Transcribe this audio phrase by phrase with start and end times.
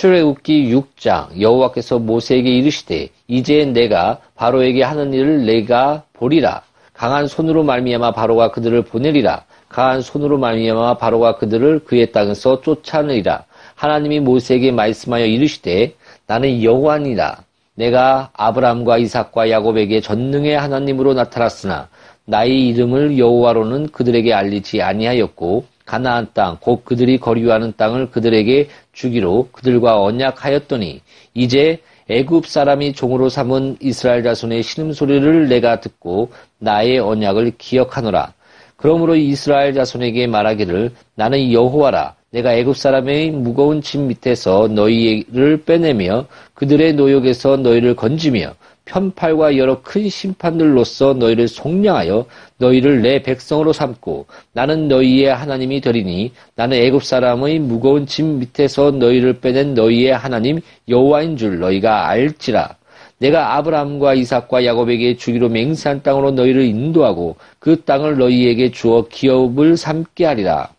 [0.00, 6.62] 출애굽기 6장 여호와께서 모세에게 이르시되 이제 내가 바로에게 하는 일을 내가 보리라.
[6.94, 9.44] 강한 손으로 말미암아 바로가 그들을 보내리라.
[9.68, 13.44] 강한 손으로 말미암아 바로가 그들을 그의 땅에서 쫓아내리라.
[13.74, 15.92] 하나님이 모세에게 말씀하여 이르시되
[16.26, 17.44] 나는 여호와니라.
[17.74, 21.90] 내가 아브라함과 이삭과 야곱에게 전능의 하나님으로 나타났으나
[22.24, 30.00] 나의 이름을 여호와로는 그들에게 알리지 아니하였고 가나안 땅 곧 그들이 거류하는 땅을 그들에게 주기로 그들과
[30.00, 31.00] 언약하였더니
[31.34, 38.34] 이제 애굽 사람이 종으로 삼은 이스라엘 자손의 신음 소리를 내가 듣고 나의 언약을 기억하노라.
[38.76, 42.14] 그러므로 이스라엘 자손에게 말하기를 나는 여호와라.
[42.30, 48.54] 내가 애굽 사람의 무거운 짐 밑에서 너희를 빼내며 그들의 노역에서 너희를 건지며
[48.90, 52.26] 편팔과 여러 큰 심판들로서 너희를 속량하여
[52.58, 59.34] 너희를 내 백성으로 삼고 나는 너희의 하나님이 되리니 나는 애굽 사람의 무거운 짐 밑에서 너희를
[59.40, 62.76] 빼낸 너희의 하나님 여호와인 줄 너희가 알지라.
[63.18, 70.24] 내가 아브라함과 이삭과 야곱에게 주기로 맹세한 땅으로 너희를 인도하고 그 땅을 너희에게 주어 기업을 삼게
[70.24, 70.70] 하리라.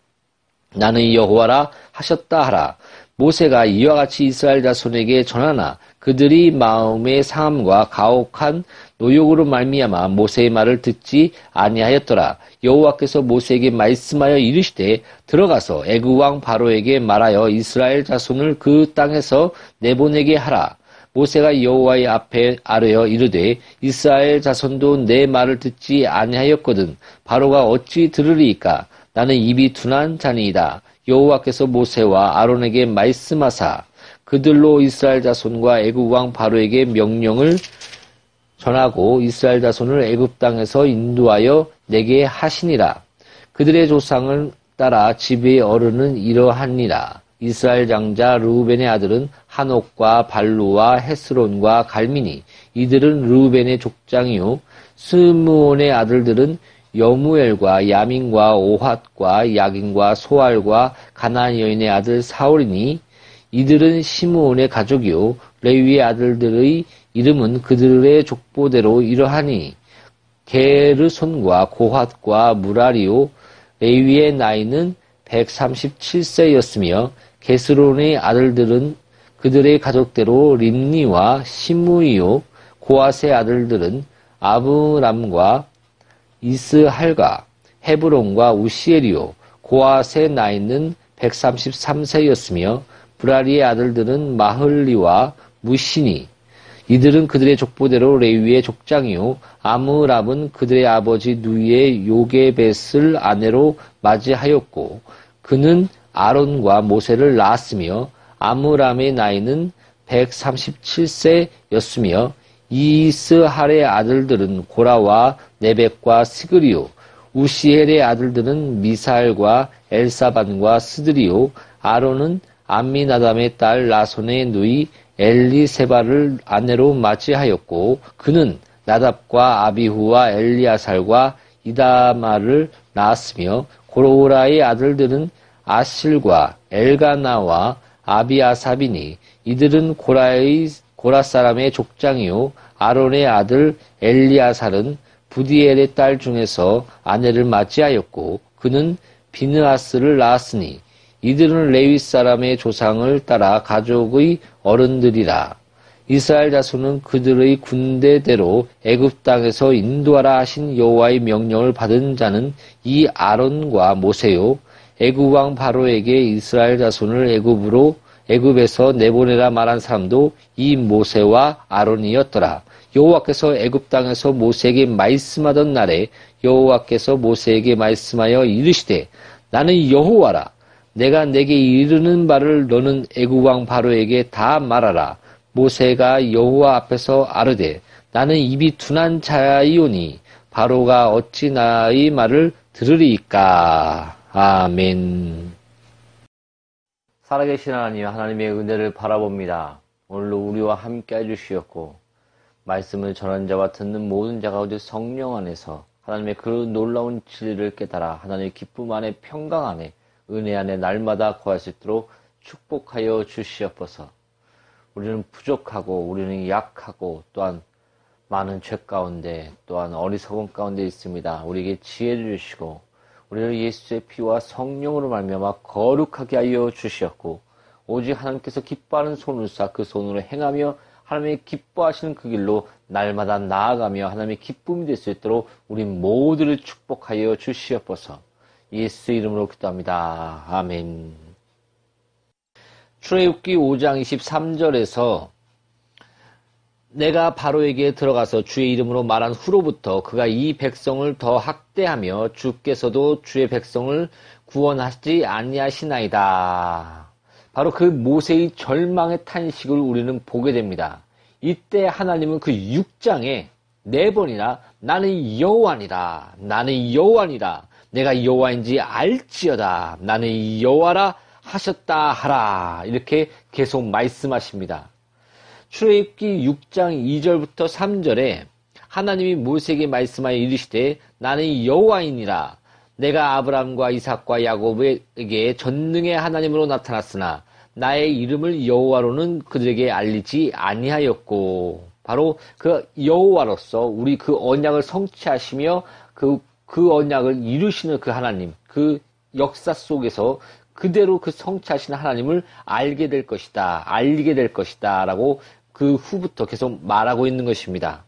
[0.75, 2.75] 나는 여호와라 하셨다 하라.
[3.21, 8.63] 모세가 이와 같이 이스라엘 자손에게 전하나 그들이 마음의 상함과 가혹한
[8.97, 12.37] 노욕으로 말미암아 모세의 말을 듣지 아니하였더라.
[12.63, 20.77] 여호와께서 모세에게 말씀하여 이르시되 들어가서 애굽 왕 바로에게 말하여 이스라엘 자손을 그 땅에서 내보내게 하라.
[21.13, 29.35] 모세가 여호와의 앞에 아뢰어 이르되 이스라엘 자손도 내 말을 듣지 아니하였거든 바로가 어찌 들으리이까 나는
[29.35, 30.81] 입이 둔한 자니이다.
[31.07, 33.83] 여호와께서 모세와 아론에게 말씀하사
[34.23, 37.57] 그들로 이스라엘 자손과 애굽 왕 바로에게 명령을
[38.57, 43.01] 전하고 이스라엘 자손을 애굽 땅에서 인도하여 내게 하시니라.
[43.53, 47.21] 그들의 조상을 따라 지배의 어른은 이러하니라.
[47.39, 52.43] 이스라엘 장자 르우벤의 아들은 한옥과 발루와 헤스론과 갈미니
[52.75, 54.59] 이들은 르우벤의 족장이요
[54.95, 56.59] 스무온의 아들들은
[56.95, 62.99] 여무엘과 야민과 오핫과 야긴과 소알과 가나안 여인의 아들 사울이니
[63.51, 69.75] 이들은 시므온의 가족이요 레위의 아들들의 이름은 그들의 족보대로 이러하니
[70.45, 73.29] 게르손과 고핫과 무라리오
[73.79, 74.95] 레위의 나이는
[75.25, 78.95] 137세였으며 게스론의 아들들은
[79.37, 82.43] 그들의 가족대로 림니와 시무이요
[82.79, 84.05] 고핫의 아들들은
[84.39, 85.70] 아브람과
[86.41, 87.45] 이스할과
[87.85, 92.81] 헤브론과 우시엘이요 고핫의 나이는 133세였으며
[93.19, 96.27] 브라리의 아들들은 마흘리와 무시니
[96.87, 105.01] 이들은 그들의 족보대로 레위의 족장이요 아므랍은 그들의 아버지 누이의 요게벳을 아내로 맞이하였고
[105.41, 108.09] 그는 아론과 모세를 낳았으며
[108.39, 109.71] 아므람의 나이는
[110.09, 112.33] 137세였으며
[112.71, 116.89] 이스할의 아들들은 고라와 네벡과 스그리요
[117.33, 121.51] 우시엘의 아들들은 미사엘과 엘사반과 스드리요
[121.81, 124.87] 아론은 암미나담의 딸 라손의 누이
[125.19, 131.35] 엘리세바를 아내로 맞이하였고 그는 나답과 아비후와 엘리아살과
[131.65, 135.29] 이다마를 낳았으며 고로라의 아들들은
[135.65, 140.69] 아실과 엘가나와 아비아사비니 이들은 고라의
[141.01, 142.51] 고라 사람의 족장이요.
[142.77, 144.97] 아론의 아들 엘리아살은
[145.29, 148.97] 부디엘의 딸 중에서 아내를 맞이하였고 그는
[149.31, 150.79] 비느아스를 낳았으니
[151.21, 155.55] 이들은 레위 사람의 조상을 따라 가족의 어른들이라.
[156.07, 164.59] 이스라엘 자손은 그들의 군대대로 애굽 땅에서 인도하라 하신 여호와의 명령을 받은 자는 이 아론과 모세요.
[164.99, 167.95] 애굽 왕 바로에게 이스라엘 자손을 애굽으로
[168.29, 172.63] 애굽에서 내보내라 말한 사람도 이 모세와 아론이었더라.
[172.95, 176.07] 여호와께서 애굽 땅에서 모세에게 말씀하던 날에
[176.43, 179.07] 여호와께서 모세에게 말씀하여 이르시되
[179.49, 180.51] 나는 여호와라
[180.93, 185.17] 내가 내게 이르는 바를 너는 애굽 왕 바로에게 다 말하라.
[185.53, 187.81] 모세가 여호와 앞에서 아르되
[188.11, 190.19] 나는 입이 둔한 자이오니
[190.49, 194.17] 바로가 어찌 나의 말을 들으리이까.
[194.33, 195.60] 아멘.
[197.31, 199.79] 살아계신 하나님, 하나님의 은혜를 바라봅니다.
[200.09, 201.95] 오늘도 우리와 함께 해주시었고,
[202.65, 208.53] 말씀을 전한 자와 듣는 모든 자가 오직 성령 안에서 하나님의 그 놀라운 진리를 깨달아 하나님의
[208.53, 209.93] 기쁨 안에 평강 안에
[210.29, 212.09] 은혜 안에 날마다 거할 수 있도록
[212.41, 214.09] 축복하여 주시옵소서.
[214.93, 217.61] 우리는 부족하고 우리는 약하고 또한
[218.27, 221.45] 많은 죄 가운데 또한 어리석음 가운데 있습니다.
[221.45, 222.81] 우리에게 지혜를 주시고
[223.31, 227.39] 우리를 예수의 피와 성령으로 말미암아 거룩하게 하여 주셨고
[227.87, 234.85] 오직 하나님께서 기뻐하는 손을 쏴그 손으로 행하며 하나님의 기뻐하시는 그 길로 날마다 나아가며 하나님의 기쁨이
[234.85, 238.21] 될 수 있도록 우리 모두를 축복하여 주시옵소서.
[238.73, 240.45] 예수 이름으로 기도합니다.
[240.47, 241.15] 아멘.
[243.01, 245.29] 출애굽기 5장 23절에서
[246.93, 254.09] 내가 바로에게 들어가서 주의 이름으로 말한 후로부터 그가 이 백성을 더 학대하며 주께서도 주의 백성을
[254.45, 257.09] 구원하지 아니하시나이다.
[257.53, 261.03] 바로 그 모세의 절망의 탄식을 우리는 보게 됩니다.
[261.39, 263.47] 이때 하나님은 그 6장에
[263.83, 273.83] 네 번이나 나는 여호와니라 나는 여호와니라 내가 여호와인지 알지어다 나는 여호와라 하셨다 하라 이렇게 계속
[273.85, 274.90] 말씀하십니다.
[275.71, 278.45] 출애굽기 6장 2절부터 3절에
[278.89, 282.57] 하나님이 모세에게 말씀하여 이르시되 나는 여호와이니라.
[282.97, 292.85] 내가 아브라함과 이삭과 야곱에게 전능의 하나님으로 나타났으나 나의 이름을 여호와로는 그들에게 알리지 아니하였고 바로 그
[293.01, 298.99] 여호와로서 우리 그 언약을 성취하시며 그, 그 언약을 이루시는 그 하나님 그
[299.37, 300.41] 역사 속에서
[300.73, 305.39] 그대로 그 성취하시는 하나님을 알게 될 것이다 알리게 될 것이다 라고
[305.81, 308.03] 그 후부터 계속 말하고 있는 것입니다.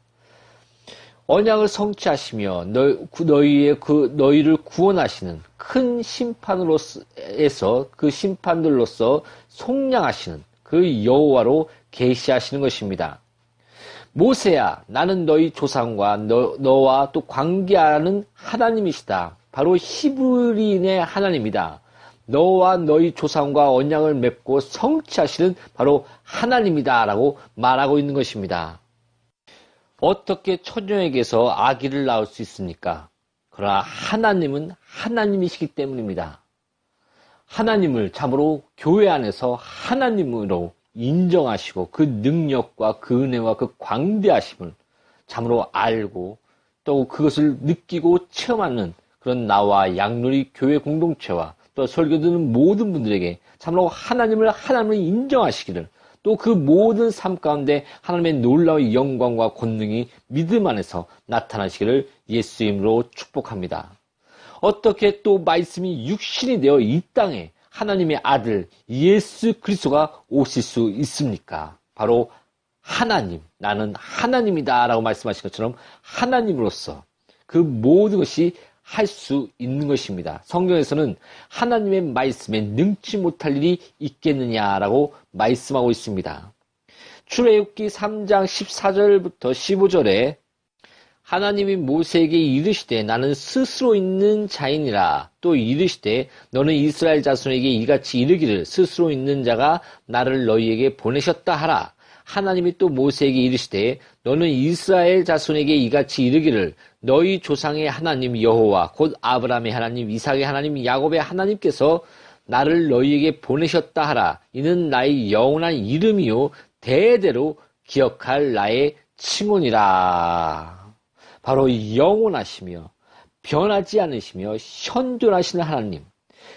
[1.25, 7.01] 언약을 성취하시며 너희의 그 너희를 구원하시는 큰 심판으로서
[7.96, 13.18] 그 심판들로서 속량하시는 그 여호와로 계시하시는 것입니다.
[14.12, 19.36] 모세야 나는 너희 조상과 너, 너와 또 관계하는 하나님이시다.
[19.51, 21.80] 바로 히브리인의 하나님이다.
[22.25, 28.80] 너와 너희 조상과 언약을 맺고 성취하시는 바로 하나님이다라고 말하고 있는 것입니다.
[30.00, 33.10] 어떻게 처녀에게서 아기를 낳을 수 있습니까?
[33.50, 36.42] 그러나 하나님은 하나님이시기 때문입니다.
[37.46, 44.74] 하나님을 참으로 교회 안에서 하나님으로 인정하시고 그 능력과 그 은혜와 그 광대하심을
[45.27, 46.38] 참으로 알고
[46.84, 53.88] 또 그것을 느끼고 체험하는 그런 나와 양놀이 교회 공동체와 또 설교 듣는 모든 분들에게 참으로
[53.88, 55.88] 하나님을 하나님을 인정하시기를
[56.24, 63.92] 또 그 모든 삶 가운데 하나님의 놀라운 영광과 권능이 믿음 안에서 나타나시기를 예수 이름으로 축복합니다.
[64.62, 71.77] 어떻게 또 말씀이 육신이 되어 이 땅에 하나님의 아들 예수 그리스도가 오실 수 있습니까?
[71.94, 72.32] 바로
[72.82, 77.03] 하나님, 나는 하나님이다 라고 말씀하신 것처럼 하나님으로서
[77.46, 80.42] 그 모든 것이 할 수 있는 것입니다.
[80.46, 81.16] 성경에서는
[81.48, 86.54] 하나님의 말씀에 능치 못할 일이 있겠느냐라고 말씀하고 있습니다.
[87.25, 90.36] 출애굽기 3장 14절부터 15절에
[91.24, 99.10] 하나님이 모세에게 이르시되 나는 스스로 있는 자이니라 또 이르시되 너는 이스라엘 자손에게 이같이 이르기를 스스로
[99.10, 101.94] 있는 자가 나를 너희에게 보내셨다 하라
[102.25, 109.74] 하나님이 또 모세에게 이르시되 너는 이스라엘 자손에게 이같이 이르기를 너희 조상의 하나님 여호와 곧 아브라함의
[109.74, 112.01] 하나님 이삭의 하나님 야곱의 하나님께서
[112.46, 114.39] 나를 너희에게 보내셨다 하라.
[114.53, 120.94] 이는 나의 영원한 이름이요 대대로 기억할 나의 칭혼이라.
[121.42, 122.89] 바로 영원하시며
[123.42, 126.06] 변하지 않으시며 현존하시는 하나님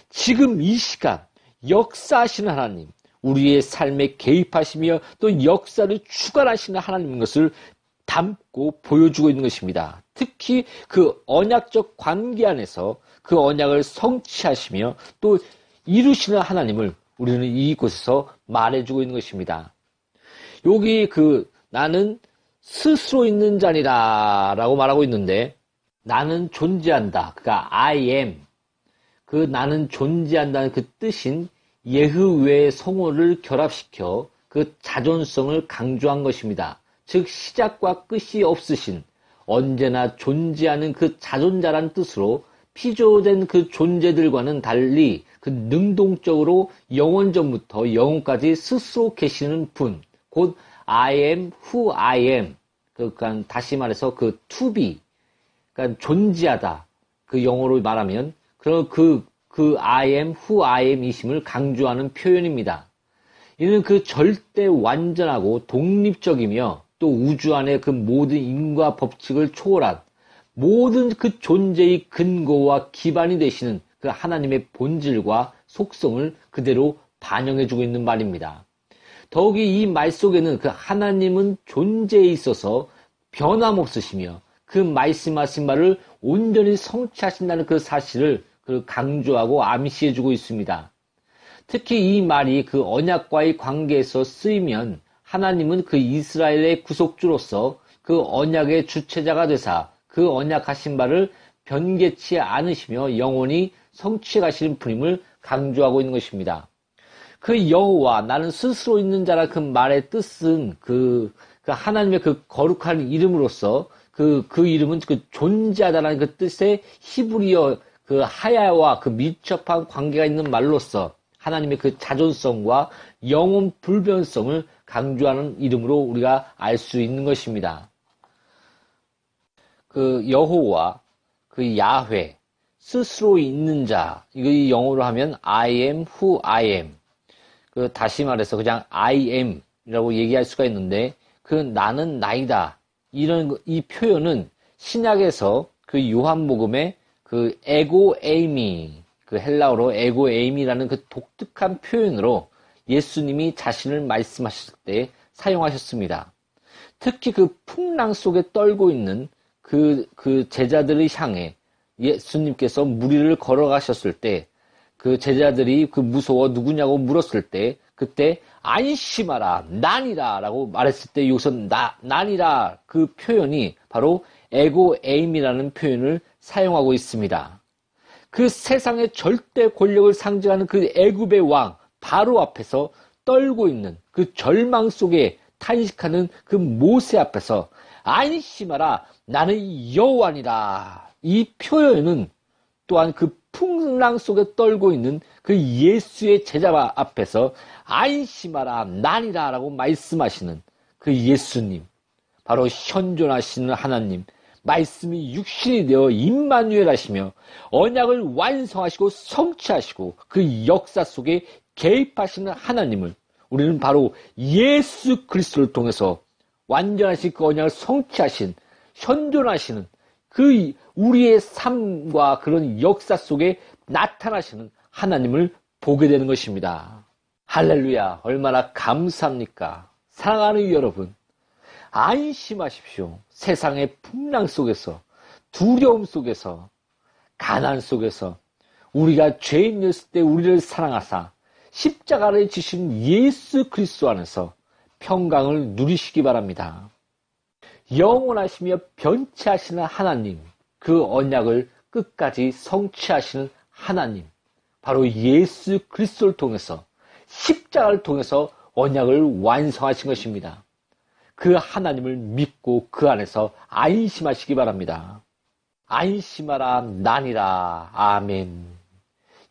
[0.09, 1.27] 지금 이 시간
[1.69, 2.87] 역사하시는 하나님
[3.23, 7.51] 우리의 삶에 개입하시며 또 역사를 주관하시는 하나님인 것을
[8.05, 10.03] 담고 보여주고 있는 것입니다.
[10.15, 15.39] 특히 그 언약적 관계 안에서 그 언약을 성취하시며 또
[15.85, 19.75] 이루시는 하나님을 우리는 이곳에서 말해주고 있는 것입니다.
[20.65, 22.19] 여기 그 나는
[22.61, 25.57] 스스로 있는 자니라 라고 말하고 있는데
[26.03, 27.33] 나는 존재한다.
[27.37, 28.47] 그가 I am.
[29.25, 31.49] 그 나는 존재한다는 그 뜻인
[31.87, 36.81] 예흐 외의 성호를 결합시켜 그 자존성을 강조한 것입니다.
[37.05, 39.05] 즉 시작과 끝이 없으신
[39.47, 49.15] 언제나 존재하는 그 자존자란 뜻으로 피조된 그 존재들과는 달리 그 능동적으로 영원 전부터 영원까지 스스로
[49.15, 52.57] 계시는 분, 곧 I am who I am.
[52.93, 54.99] 그러니까 다시 말해서 그 to be,
[55.73, 56.87] 그러니까 존재하다.
[57.25, 59.25] 그 영어로 말하면 그런 그,
[59.57, 62.91] 그 I am who I am 이심을 강조하는 표현입니다.
[63.57, 70.03] 이는 그 절대 완전하고 독립적이며 또 우주 안의 그 모든 인과 법칙을 초월한
[70.53, 78.67] 모든 그 존재의 근거와 기반이 되시는 그 하나님의 본질과 속성을 그대로 반영해주고 있는 말입니다.
[79.31, 82.89] 더욱이 이 말 속에는 그 하나님은 존재에 있어서
[83.31, 90.91] 변함없으시며 그 말씀하신 말을 온전히 성취하신다는 그 사실을 그 강조하고 암시해주고 있습니다.
[91.69, 99.91] 특히 이 말이 그 언약과의 관계에서 쓰이면 하나님은 그 이스라엘의 구속주로서 그 언약의 주체자가 되사
[100.07, 101.33] 그 언약하신 바를
[101.65, 106.69] 변개치 않으시며 영원히 성취해 가시는 분임을 강조하고 있는 것입니다.
[107.39, 111.33] 그 여호와 나는 스스로 있는 자라 그 말의 뜻은 그,
[111.63, 119.01] 그 하나님의 그 거룩한 이름으로서 그, 그 이름은 그 존재하다라는 그 뜻의 히브리어 그 하야와
[119.01, 122.91] 그 밀접한 관계가 있는 말로서 하나님의 그 자존성과
[123.29, 127.91] 영혼 불변성을 강조하는 이름으로 우리가 알 수 있는 것입니다.
[129.89, 131.01] 그 여호와
[131.49, 132.37] 그 야훼
[132.79, 136.97] 스스로 있는 자 이거 이 영어로 하면 I am who I am
[137.71, 139.31] 그 다시 말해서 그냥 I
[139.85, 142.79] am이라고 얘기할 수가 있는데 그 나는 나이다
[143.11, 146.97] 이런 이 표현은 신약에서 그 요한복음의
[147.27, 152.49] 그 에고 에이미 그 헬라어로 에고 에이미라는 그 독특한 표현으로
[152.89, 156.33] 예수님이 자신을 말씀하실 때 사용하셨습니다.
[157.01, 159.27] 특히 그 풍랑 속에 떨고 있는
[159.61, 161.57] 그, 그 제자들을 향해
[161.99, 164.47] 예수님께서 무리를 걸어가셨을 때
[165.07, 171.97] 그 제자들이 그 무서워 누구냐고 물었을 때 그때 안심하라 난이라 라고 말했을 때 여기서 나,
[172.01, 177.61] 난이라 그 표현이 바로 에고 에임이라는 표현을 사용하고 있습니다.
[178.31, 182.91] 그 세상의 절대 권력을 상징하는 그 애굽의 왕 바로 앞에서
[183.25, 187.69] 떨고 있는 그 절망 속에 탄식하는 그 모세 앞에서
[188.05, 192.31] 안심하라 나는 여호와니라 이 표현은
[192.87, 200.63] 또한 그 풍랑 속에 떨고 있는 그 예수의 제자 앞에서 안심하라 난이라 라고 말씀하시는
[200.99, 201.85] 그 예수님
[202.45, 204.25] 바로 현존하시는 하나님
[204.67, 207.33] 말씀이 육신이 되어 임마누엘 하시며
[207.71, 211.47] 언약을 완성하시고 성취하시고 그 역사 속에
[211.77, 213.15] 개입하시는 하나님을
[213.49, 216.21] 우리는 바로 예수 그리스도를 통해서
[216.67, 218.55] 완전하신 그 언약을 성취하신
[218.95, 219.87] 현존하시는
[220.29, 227.07] 그 우리의 삶과 그런 역사 속에 나타나시는 하나님을 보게 되는 것입니다.
[227.47, 229.89] 할렐루야 얼마나 감사합니까?
[230.11, 231.15] 사랑하는 여러분
[231.99, 233.19] 안심하십시오.
[233.31, 235.01] 세상의 풍랑 속에서
[235.51, 236.69] 두려움 속에서
[237.39, 238.39] 가난 속에서
[238.93, 241.33] 우리가 죄인이었을 때 우리를 사랑하사
[241.71, 244.53] 십자가를 지신 예수 그리스도 안에서
[244.99, 246.91] 평강을 누리시기 바랍니다.
[247.97, 250.43] 영원하시며 변치하시는 하나님,
[250.79, 254.29] 그 언약을 끝까지 성취하시는 하나님,
[254.83, 256.85] 바로 예수 그리스도를 통해서
[257.27, 260.66] 십자가를 통해서 언약을 완성하신 것입니다.
[261.37, 265.21] 그 하나님을 믿고 그 안에서 안심하시기 바랍니다.
[265.87, 268.65] 안심하라 나니라 아멘.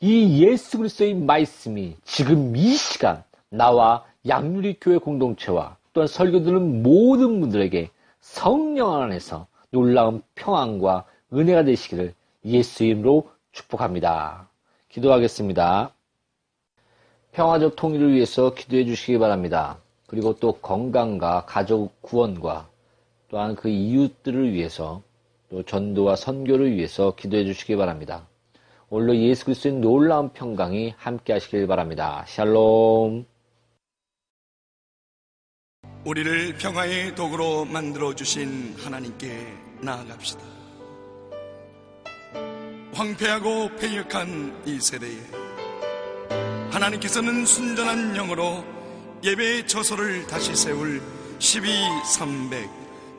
[0.02, 7.40] 이 예수 그리스도의 말씀이 지금 이 시간 나와 양률이 교회 공동체와 또한 설교 듣는 모든
[7.40, 7.90] 분들에게
[8.20, 12.14] 성령 안에서 놀라운 평안과 은혜가 되시기를
[12.46, 14.50] 예수 이름으로 축복합니다.
[14.90, 15.92] 기도하겠습니다.
[17.32, 19.78] 평화적 통일을 위해서 기도해 주시기 바랍니다.
[20.16, 22.70] 그리고 또 건강과 가족 구원과
[23.28, 25.02] 또한 그 이웃들을 위해서
[25.50, 28.26] 또 전도와 선교를 위해서 기도해 주시기 바랍니다.
[28.90, 32.24] 오늘로 예수 그리스도의 놀라운 평강이 함께 하시길 바랍니다.
[32.30, 33.26] 샬롬.
[36.06, 39.28] 우리를 평화의 도구로 만들어 주신 하나님께
[39.82, 40.42] 나아갑시다.
[42.94, 45.18] 황폐하고 패역한 이 세대에
[46.72, 48.75] 하나님께서는 순전한 영으로
[49.26, 51.02] 예배의 저소를 다시 세울
[51.40, 51.68] 12,
[52.16, 52.70] 300,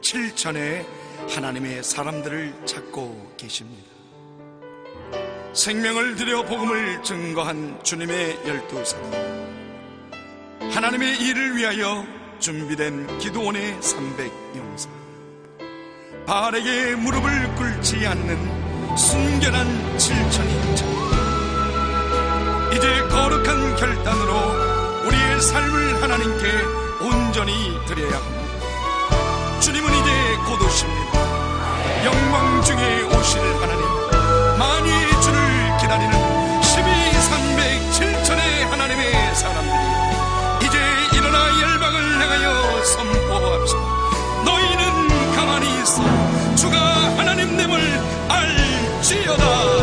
[0.00, 0.86] 7천의
[1.28, 3.90] 하나님의 사람들을 찾고 계십니다.
[5.52, 9.10] 생명을 들여 복음을 증거한 주님의 열두 사람.
[10.70, 12.06] 하나님의 일을 위하여
[12.38, 14.88] 준비된 기도원의 300용사.
[16.24, 20.86] 바알에게 무릎을 꿇지 않는 순결한 7천인 자.
[22.76, 24.65] 이제 거룩한 결단으로
[25.06, 26.46] 우리의 삶을 하나님께
[27.00, 29.60] 온전히 드려야 합니다.
[29.60, 30.10] 주님은 이제
[30.46, 32.04] 곧 오십니다.
[32.04, 33.86] 영광 중에 오실 하나님.
[34.58, 43.80] 만유의 주를 기다리는 12, 300, 7천의 하나님의 사람들이 이제 일어나 열방을 향하여 선포합시다.
[44.44, 46.78] 너희는 가만히 있어 주가
[47.16, 47.78] 하나님 됨을
[48.28, 49.75] 알지어다.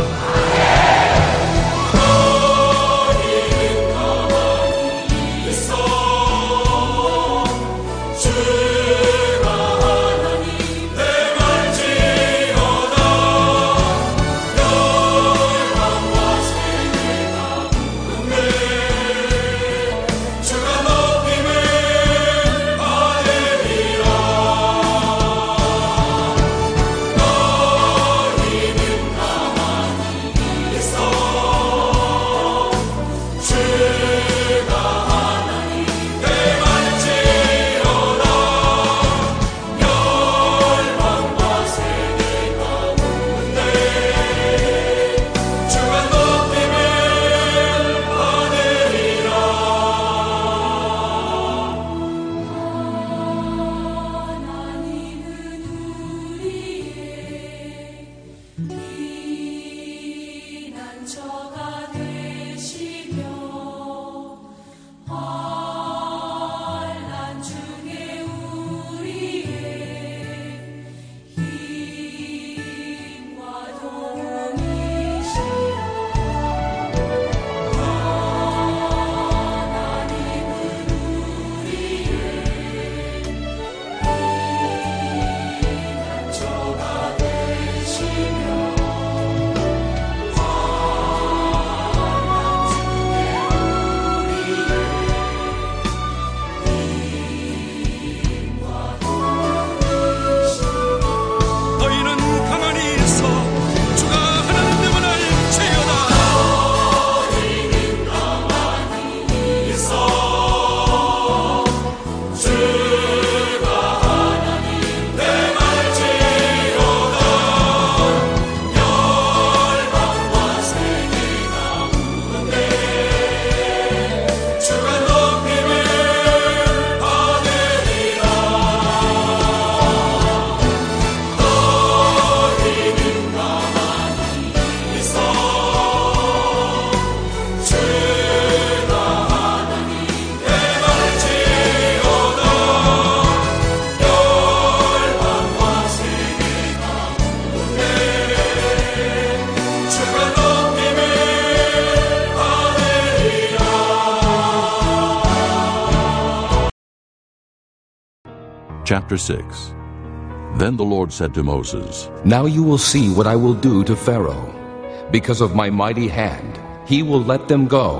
[159.13, 159.73] Chapter 6
[160.57, 163.95] Then the Lord said to Moses, Now you will see what I will do to
[163.95, 164.49] Pharaoh.
[165.11, 167.93] Because of my mighty hand, he will let them go.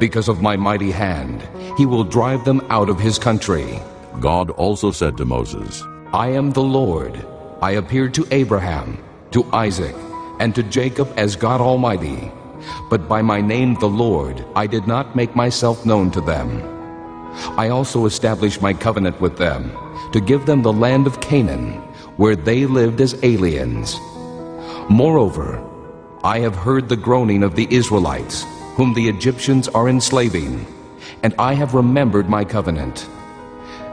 [0.00, 1.46] Because of my mighty hand,
[1.78, 3.78] he will drive them out of his country.
[4.18, 7.24] God also said to Moses, I am the Lord.
[7.60, 8.98] I appeared to Abraham,
[9.30, 9.94] to Isaac,
[10.40, 12.32] and to Jacob as God Almighty.
[12.90, 16.50] But by my name, the Lord, I did not make myself known to them.
[17.56, 19.70] I also established my covenant with them
[20.12, 21.72] to give them the land of Canaan,
[22.16, 23.98] where they lived as aliens.
[24.88, 25.62] Moreover,
[26.22, 28.44] I have heard the groaning of the Israelites,
[28.76, 30.66] whom the Egyptians are enslaving,
[31.22, 33.08] and I have remembered my covenant.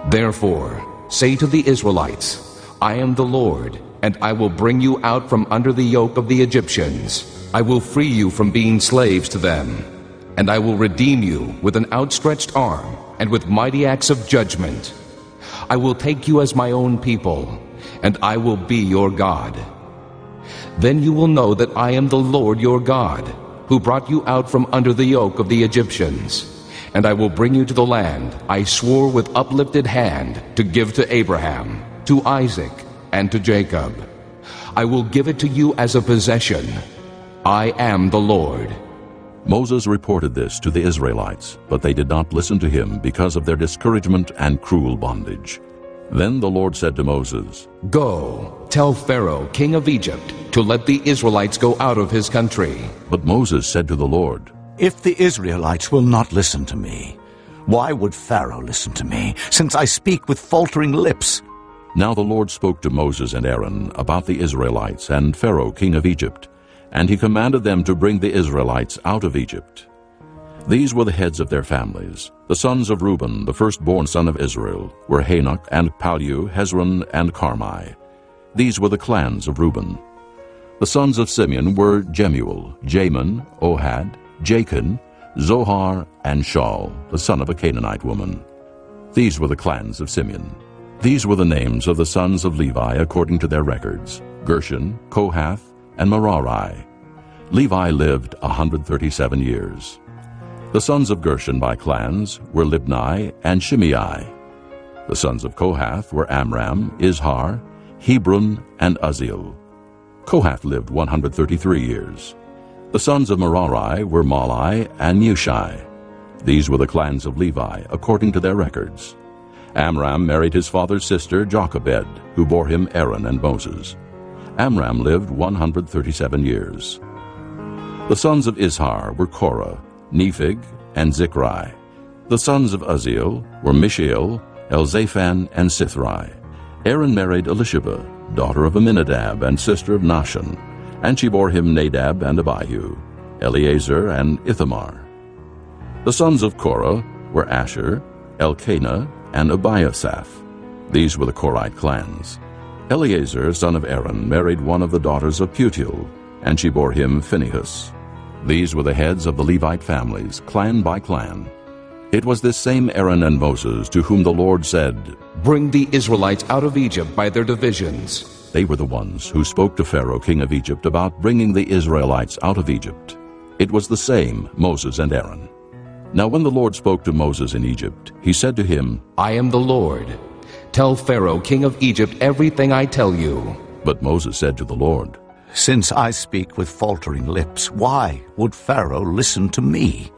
[0.10, 5.30] Therefore, say to the Israelites, I am the Lord, and I will bring you out
[5.30, 7.50] from under the yoke of the Egyptians.
[7.54, 9.84] I will free you from being slaves to them,
[10.38, 14.94] and I will redeem you with an outstretched arm and with mighty acts of judgment.
[15.70, 17.62] I will take you as my own people,
[18.02, 19.58] and I will be your God.
[20.80, 23.28] Then you will know that I am the Lord your God,
[23.68, 26.50] who brought you out from under the yoke of the Egyptians.
[26.96, 30.94] And I will bring you to the land I swore with uplifted hand to give
[30.94, 32.72] to Abraham, to Isaac,
[33.12, 33.94] and to Jacob.
[34.76, 36.66] I will give it to you as a possession.
[37.46, 38.74] I am the Lord.
[39.46, 43.46] Moses reported this to the Israelites, but they did not listen to him because of
[43.46, 45.60] their discouragement and cruel bondage.
[46.12, 51.02] Then the Lord said to Moses, Go, tell Pharaoh, king of Egypt, to let the
[51.06, 52.82] Israelites go out of his country.
[53.10, 57.18] But Moses said to the Lord, If the Israelites will not listen to me,
[57.66, 61.44] why would Pharaoh listen to me, since I speak with faltering lips?
[61.96, 66.06] Now the Lord spoke to Moses and Aaron about the Israelites and Pharaoh king of
[66.06, 66.49] Egypt,
[66.92, 69.88] and he commanded them to bring the Israelites out of Egypt.
[70.68, 72.32] These were the heads of their families.
[72.48, 77.34] The sons of Reuben, the firstborn son of Israel, were Hanok and Palu, Hezron and
[77.34, 77.96] Carmi.
[78.56, 79.98] These were the clans of Reuben.
[80.80, 85.00] The sons of Simeon were Jemuel, Jamin, Ohad, Jachin,
[85.40, 88.44] Zohar, and Shaul, the son of a Canaanite woman.
[89.14, 90.56] These were the clans of Simeon.
[91.02, 95.69] These were the names of the sons of Levi according to their records, Gershon, Kohath,
[96.00, 96.86] and Merari.
[97.52, 100.00] Levi lived 137 years.
[100.72, 104.26] The sons of Gershon by clans were Libni and Shimei.
[105.08, 107.62] The sons of Kohath were Amram, Izhar,
[108.00, 109.56] Hebron, and Uzziel.
[110.26, 112.36] Kohath lived 133 years.
[112.92, 115.86] The sons of Merari were Malai and Mushai.
[116.44, 119.16] These were the clans of Levi, according to their records.
[119.76, 123.98] Amram married his father's sister Jochebed, who bore him Aaron and Moses.
[124.60, 127.00] Amram lived 137 years.
[128.10, 130.62] The sons of Izhar were Korah, Nephig,
[130.96, 131.74] and Zikri.
[132.28, 136.36] The sons of Uzziel were Mishael, Elzaphan, and Sithri.
[136.86, 138.04] Aaron married Elisheba,
[138.36, 140.60] daughter of Aminadab and sister of Nahshon,
[141.04, 142.98] and she bore him Nadab and Abihu,
[143.40, 145.06] Eleazar and Ithamar.
[146.04, 148.04] The sons of Korah were Asher,
[148.42, 150.28] Elkanah, and Abiasaph.
[150.92, 152.40] These were the Korite clans.
[152.90, 156.10] Eleazar, son of Aaron, married one of the daughters of Putiel,
[156.42, 157.92] and she bore him Phinehas.
[158.46, 161.52] These were the heads of the Levite families, clan by clan.
[162.12, 166.44] It was this same Aaron and Moses to whom the Lord said, Bring the Israelites
[166.50, 168.52] out of Egypt by their divisions.
[168.54, 172.40] They were the ones who spoke to Pharaoh king of Egypt about bringing the Israelites
[172.42, 173.18] out of Egypt.
[173.60, 175.48] It was the same Moses and Aaron.
[176.14, 179.52] Now when the Lord spoke to Moses in Egypt, he said to him, I am
[179.52, 180.08] the Lord.
[180.72, 183.56] Tell Pharaoh, king of Egypt, everything I tell you.
[183.84, 185.18] But Moses said to the Lord,
[185.54, 190.12] Since I speak with faltering lips, why would Pharaoh listen to me?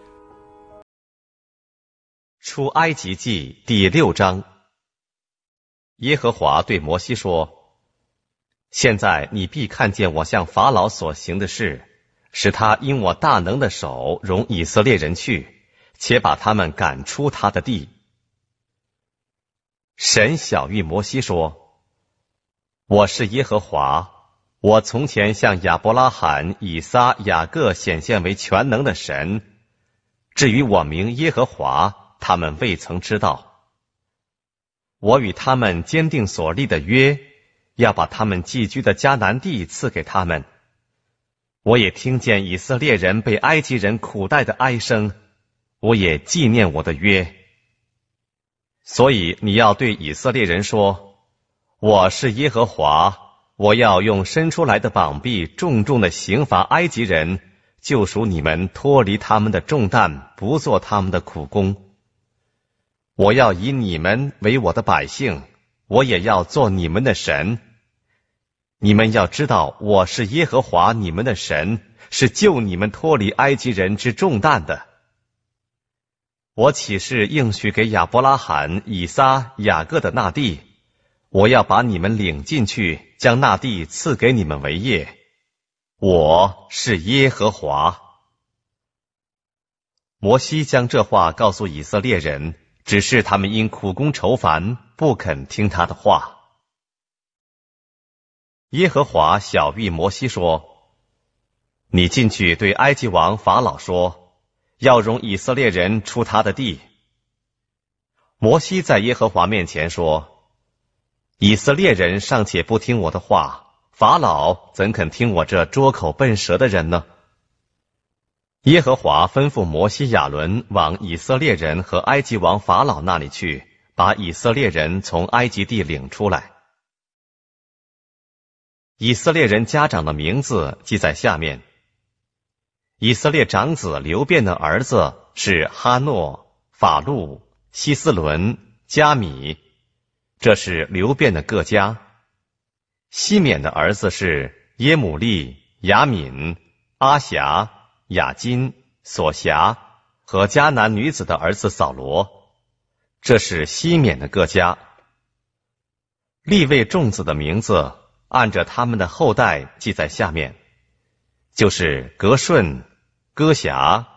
[2.41, 4.43] 出埃及记第六章，
[5.97, 7.49] 耶和华对摩西说
[8.71, 11.85] ：“现在你必看见我向法老所行的事，
[12.31, 15.47] 使他因我大能的手容以色列人去，
[15.97, 17.87] 且把他们赶出他的地。”
[20.03, 21.77] 神晓谕摩西说
[22.89, 24.09] ：“我是耶和华，
[24.59, 29.43] 我从前向亚伯拉罕、以撒、雅各显现为全能的神。
[30.33, 33.63] 至于我名耶和华。”他们未曾知道，
[34.99, 37.19] 我与他们坚定所立的约，
[37.75, 40.45] 要把他们寄居的迦南地赐给他们。
[41.61, 45.13] 我也听见以色列人被埃及人苦待的哀声，
[45.79, 47.35] 我也纪念我的约。
[48.93, 51.15] 所以你要对以色列人说
[51.79, 53.17] ：“我是耶和华，
[53.55, 57.39] 我要用伸出来的膀臂重重的刑罚埃及人，
[57.79, 61.77] 救赎你们脱离他们的重担，不做他们的苦工。”
[63.15, 65.41] 我要以你们为我的百姓，
[65.87, 67.59] 我也要做你们的神。
[68.77, 74.90] 你们要知道，我是耶和华你们的神，是救你们脱离埃及人之重担的。
[76.53, 80.59] 我起誓应许给亚伯拉罕、以撒、雅各的那地，
[81.29, 85.17] 我要把你们领进去，将那地赐给你们为业。
[85.97, 88.01] 我是耶和华。
[90.17, 92.55] 摩西将这话告诉以色列人。
[92.83, 96.39] 只是他们因苦功愁烦，不肯听他的话。
[98.69, 100.65] 耶和华晓谕摩西说
[101.93, 104.20] ：“你进去对埃及王法老说，
[104.81, 106.79] 要容以色列人出他的地。”
[108.37, 110.43] 摩西在耶和华面前说
[111.37, 117.05] ：“以色列人尚且不听我的话，法老怎肯听我这拙口笨舌的人呢？”
[118.65, 126.51] 耶和华吩咐摩西、亚伦往以色列人和埃及王法老那里去，把以色列人从埃及地领出来。
[128.97, 131.61] 以色列人家长的名字记在下面。
[133.03, 139.57] 以色列长子流辩的儿子是哈诺、法路、希斯伦、加米，
[140.37, 141.99] 这是流辩的各家。
[143.09, 146.57] 西缅的儿子是耶姆利、雅敏、
[146.99, 147.71] 阿辖、
[148.05, 149.79] 雅金、索辖
[150.21, 152.29] 和迦南女子的儿子扫罗，
[153.19, 154.77] 这是西缅的各家。
[156.43, 157.93] 立位众子的名字。
[158.27, 160.55] 按着他们的后代记在下面，
[161.53, 162.85] 就是格顺、
[163.41, 164.07] 歌辖、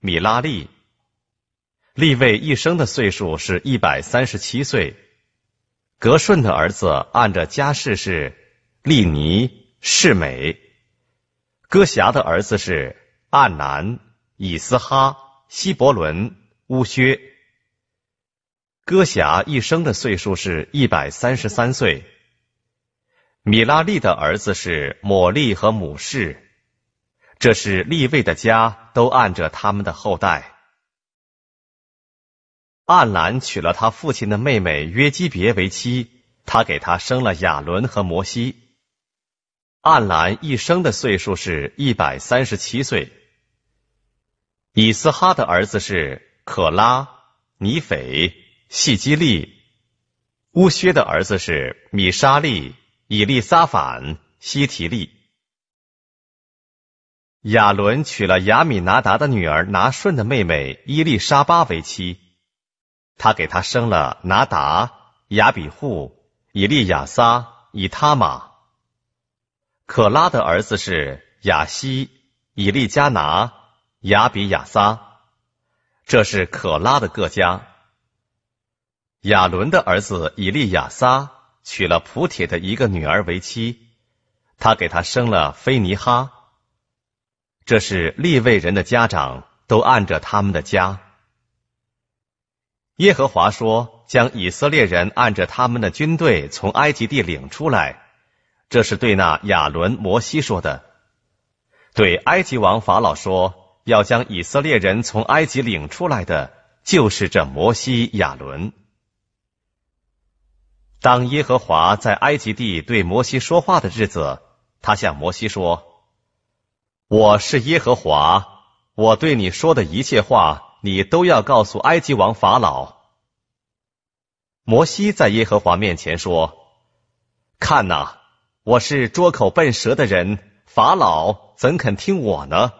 [0.00, 0.68] 米拉利。
[1.94, 4.96] 利位一生的岁数是一百三十七岁。
[6.00, 8.36] 格顺的儿子按着家世是
[8.82, 10.58] 利尼、世美。
[11.68, 12.96] 歌辖的儿子是
[13.30, 14.00] 暗南、
[14.36, 15.16] 以斯哈、
[15.48, 16.34] 希伯伦、
[16.66, 17.20] 乌薛。
[18.84, 22.02] 歌辖一生的岁数是一百三十三岁。
[23.42, 26.51] 米拉利的儿子是抹利和母氏，
[27.42, 30.54] 这是立位的家，都按着他们的后代。
[32.84, 38.62] 暗兰娶了他父亲的妹妹约基别为妻，他给他生了亚伦和摩西。
[39.80, 43.12] 暗兰一生的岁数是一百三十七岁。
[44.72, 47.08] 以斯哈的儿子是可拉、
[47.58, 48.36] 尼斐、
[48.68, 49.60] 细基利。
[50.52, 52.76] 乌薛的儿子是米沙利。
[53.08, 55.21] 以利撒反、西提利。
[57.42, 62.20] 亚伦娶了亚米拿达的女儿拿顺的妹妹伊丽莎巴为妻，
[63.16, 64.92] 他给她生了拿达、
[65.28, 68.50] 亚比户、以利亚撒、以他玛。
[69.86, 72.10] 可拉的儿子是亚西、
[72.54, 73.52] 以利加拿、
[74.00, 75.00] 亚比亚撒，
[76.06, 77.66] 这是可拉的各家。
[79.20, 81.30] 亚伦的儿子以利亚撒。
[81.64, 83.86] 娶了普铁的一个女儿为妻，
[84.58, 86.41] 他给他生了菲尼哈。
[87.64, 91.00] 这是利未人的家长，都按着他们的家。
[92.96, 98.02] 耶和华说：“将以色列人按着他们的军队从埃及地领出来。”
[98.68, 100.84] 这是对那亚伦、摩西说的。
[101.94, 106.52] 对埃及王法老说：“要将以色列人从埃及领出来的，
[106.84, 108.72] 就是这摩西、亚伦。”
[111.00, 114.40] 当耶和华在埃及地对摩西说话的日子，
[114.80, 115.91] 他向摩西说
[117.14, 118.62] ：“我是耶和华，
[118.94, 122.94] 我对你说的一切话，你都要告诉埃及王法老。”
[124.64, 126.56] 摩西在耶和华面前说
[127.60, 128.18] ：“看哪，
[128.64, 132.72] 我是捉口笨舌的人，法老怎肯听我呢？”